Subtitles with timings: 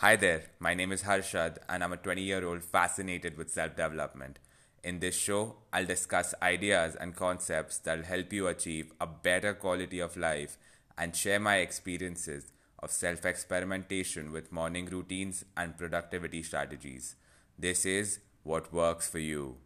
[0.00, 3.76] Hi there, my name is Harshad, and I'm a 20 year old fascinated with self
[3.76, 4.38] development.
[4.82, 10.00] In this show, I'll discuss ideas and concepts that'll help you achieve a better quality
[10.00, 10.56] of life
[10.96, 17.16] and share my experiences of self experimentation with morning routines and productivity strategies.
[17.58, 19.56] This is what works for you.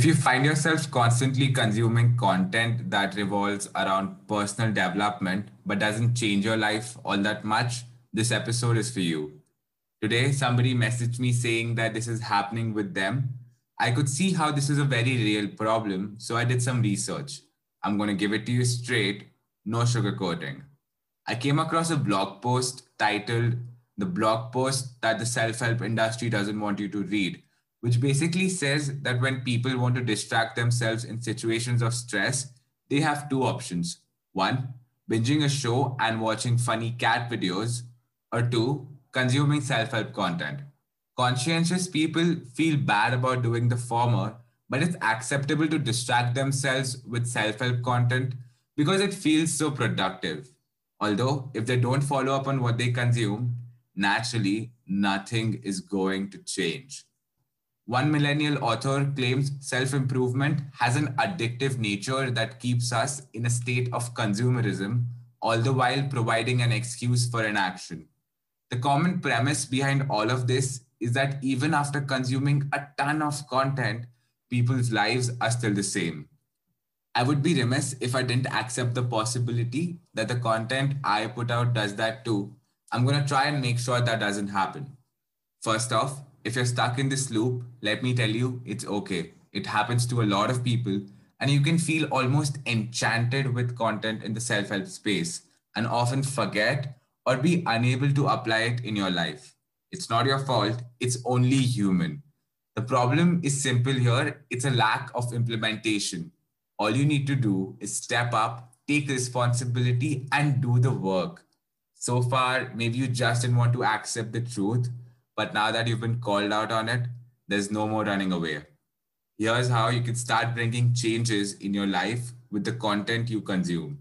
[0.00, 6.42] If you find yourself constantly consuming content that revolves around personal development but doesn't change
[6.42, 9.42] your life all that much, this episode is for you.
[10.00, 13.34] Today, somebody messaged me saying that this is happening with them.
[13.78, 17.42] I could see how this is a very real problem, so I did some research.
[17.82, 19.26] I'm going to give it to you straight,
[19.66, 20.62] no sugarcoating.
[21.26, 23.56] I came across a blog post titled
[23.98, 27.42] The Blog Post That the Self Help Industry Doesn't Want You to Read
[27.80, 32.52] which basically says that when people want to distract themselves in situations of stress,
[32.88, 33.98] they have two options.
[34.32, 34.74] One,
[35.10, 37.82] binging a show and watching funny cat videos,
[38.32, 40.60] or two, consuming self help content.
[41.16, 44.36] Conscientious people feel bad about doing the former,
[44.68, 48.34] but it's acceptable to distract themselves with self help content
[48.76, 50.52] because it feels so productive.
[51.00, 53.56] Although, if they don't follow up on what they consume,
[53.96, 57.04] naturally, nothing is going to change.
[57.90, 63.50] One millennial author claims self improvement has an addictive nature that keeps us in a
[63.50, 65.06] state of consumerism,
[65.42, 68.06] all the while providing an excuse for inaction.
[68.70, 73.44] The common premise behind all of this is that even after consuming a ton of
[73.48, 74.04] content,
[74.48, 76.28] people's lives are still the same.
[77.16, 81.50] I would be remiss if I didn't accept the possibility that the content I put
[81.50, 82.54] out does that too.
[82.92, 84.96] I'm going to try and make sure that doesn't happen.
[85.60, 89.34] First off, if you're stuck in this loop, let me tell you, it's okay.
[89.52, 91.02] It happens to a lot of people,
[91.38, 95.42] and you can feel almost enchanted with content in the self help space
[95.76, 99.54] and often forget or be unable to apply it in your life.
[99.92, 102.22] It's not your fault, it's only human.
[102.74, 106.32] The problem is simple here it's a lack of implementation.
[106.78, 111.44] All you need to do is step up, take responsibility, and do the work.
[111.96, 114.88] So far, maybe you just didn't want to accept the truth
[115.36, 117.06] but now that you've been called out on it,
[117.48, 118.64] there's no more running away.
[119.38, 123.98] Here's how you can start bringing changes in your life with the content you consume.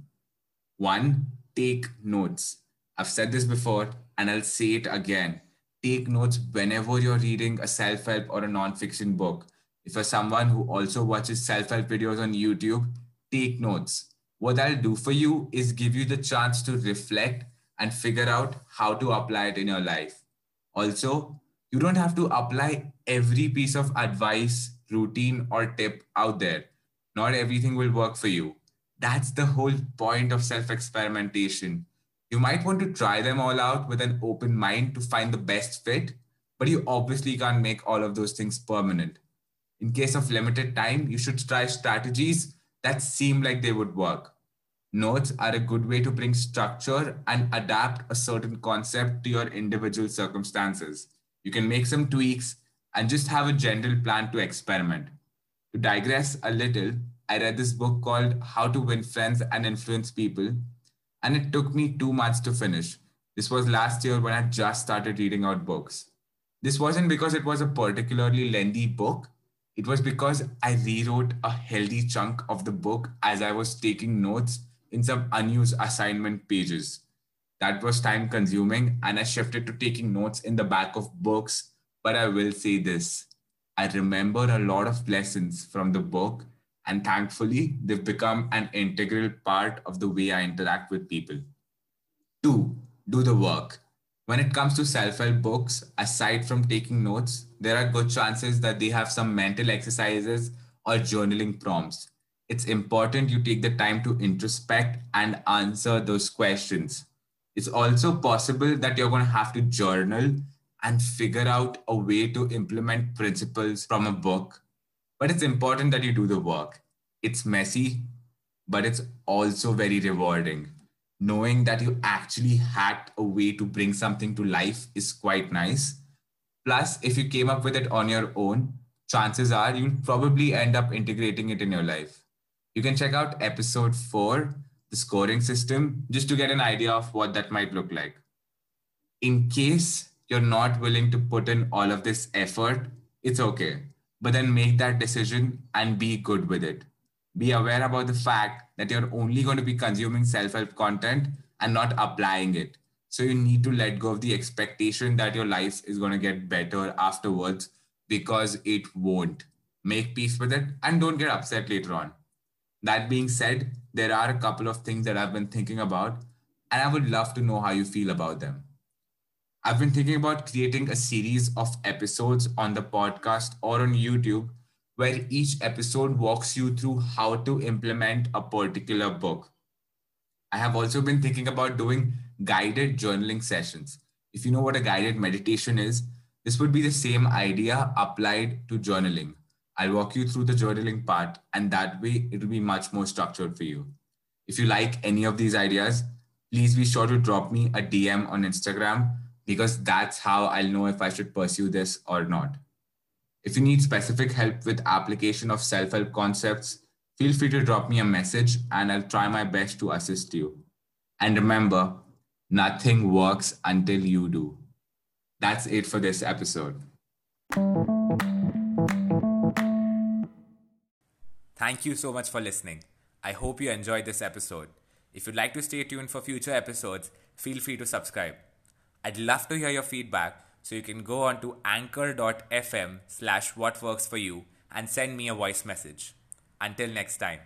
[0.78, 2.58] One, take notes.
[2.98, 5.42] I've said this before and I'll say it again.
[5.82, 9.46] Take notes whenever you're reading a self help or a non-fiction book.
[9.86, 12.92] If you're someone who also watches self help videos on YouTube,
[13.32, 14.14] take notes.
[14.40, 17.46] What that'll do for you is give you the chance to reflect
[17.80, 20.22] and figure out how to apply it in your life.
[20.80, 21.42] Also,
[21.74, 26.66] you don't have to apply every piece of advice, routine, or tip out there.
[27.18, 28.56] Not everything will work for you.
[28.98, 31.86] That's the whole point of self experimentation.
[32.32, 35.38] You might want to try them all out with an open mind to find the
[35.52, 36.14] best fit,
[36.58, 39.20] but you obviously can't make all of those things permanent.
[39.82, 44.34] In case of limited time, you should try strategies that seem like they would work.
[44.92, 49.48] Notes are a good way to bring structure and adapt a certain concept to your
[49.48, 51.08] individual circumstances.
[51.44, 52.56] You can make some tweaks
[52.96, 55.10] and just have a general plan to experiment.
[55.74, 56.94] To digress a little,
[57.30, 60.56] I read this book called How to Win Friends and Influence People,
[61.22, 62.98] and it took me two months to finish.
[63.36, 66.10] This was last year when I just started reading out books.
[66.64, 69.30] This wasn't because it was a particularly lengthy book,
[69.78, 74.20] it was because I rewrote a healthy chunk of the book as I was taking
[74.20, 74.60] notes
[74.92, 77.02] in some unused assignment pages.
[77.60, 81.72] That was time consuming, and I shifted to taking notes in the back of books.
[82.04, 83.26] But I will say this
[83.78, 86.46] I remember a lot of lessons from the book,
[86.86, 91.38] and thankfully, they've become an integral part of the way I interact with people.
[92.42, 92.76] Two,
[93.08, 93.80] do the work.
[94.26, 98.62] When it comes to self help books, aside from taking notes, there are good chances
[98.62, 100.52] that they have some mental exercises
[100.86, 102.10] or journaling prompts
[102.50, 107.06] it's important you take the time to introspect and answer those questions.
[107.56, 110.36] It's also possible that you're going to have to journal
[110.82, 114.64] and figure out a way to implement principles from a book.
[115.20, 116.82] But it's important that you do the work.
[117.22, 118.02] It's messy,
[118.68, 120.70] but it's also very rewarding.
[121.20, 125.96] Knowing that you actually hacked a way to bring something to life is quite nice.
[126.66, 128.74] Plus, if you came up with it on your own,
[129.08, 132.24] chances are you'll probably end up integrating it in your life
[132.80, 134.56] you can check out episode four,
[134.90, 138.16] the scoring system, just to get an idea of what that might look like.
[139.20, 142.88] In case you're not willing to put in all of this effort,
[143.22, 143.84] it's okay.
[144.22, 146.86] But then make that decision and be good with it.
[147.38, 151.28] Be aware about the fact that you're only going to be consuming self help content
[151.60, 152.78] and not applying it.
[153.10, 156.18] So you need to let go of the expectation that your life is going to
[156.18, 157.72] get better afterwards
[158.08, 159.44] because it won't.
[159.84, 162.14] Make peace with it and don't get upset later on.
[162.84, 166.24] That being said, there are a couple of things that I've been thinking about,
[166.72, 168.64] and I would love to know how you feel about them.
[169.64, 174.50] I've been thinking about creating a series of episodes on the podcast or on YouTube
[174.96, 179.52] where each episode walks you through how to implement a particular book.
[180.52, 184.00] I have also been thinking about doing guided journaling sessions.
[184.34, 186.04] If you know what a guided meditation is,
[186.46, 189.36] this would be the same idea applied to journaling.
[189.80, 193.06] I'll walk you through the journaling part, and that way it will be much more
[193.06, 193.88] structured for you.
[194.46, 196.04] If you like any of these ideas,
[196.52, 199.16] please be sure to drop me a DM on Instagram
[199.46, 202.58] because that's how I'll know if I should pursue this or not.
[203.46, 206.80] If you need specific help with application of self-help concepts,
[207.18, 210.60] feel free to drop me a message and I'll try my best to assist you.
[211.22, 211.94] And remember,
[212.50, 214.58] nothing works until you do.
[215.40, 216.82] That's it for this episode.
[221.60, 222.86] Thank you so much for listening.
[223.22, 224.70] I hope you enjoyed this episode.
[225.14, 228.36] If you'd like to stay tuned for future episodes, feel free to subscribe.
[229.04, 233.82] I'd love to hear your feedback, so you can go on to anchor.fm slash what
[233.82, 236.16] works for you and send me a voice message.
[236.62, 237.42] Until next time.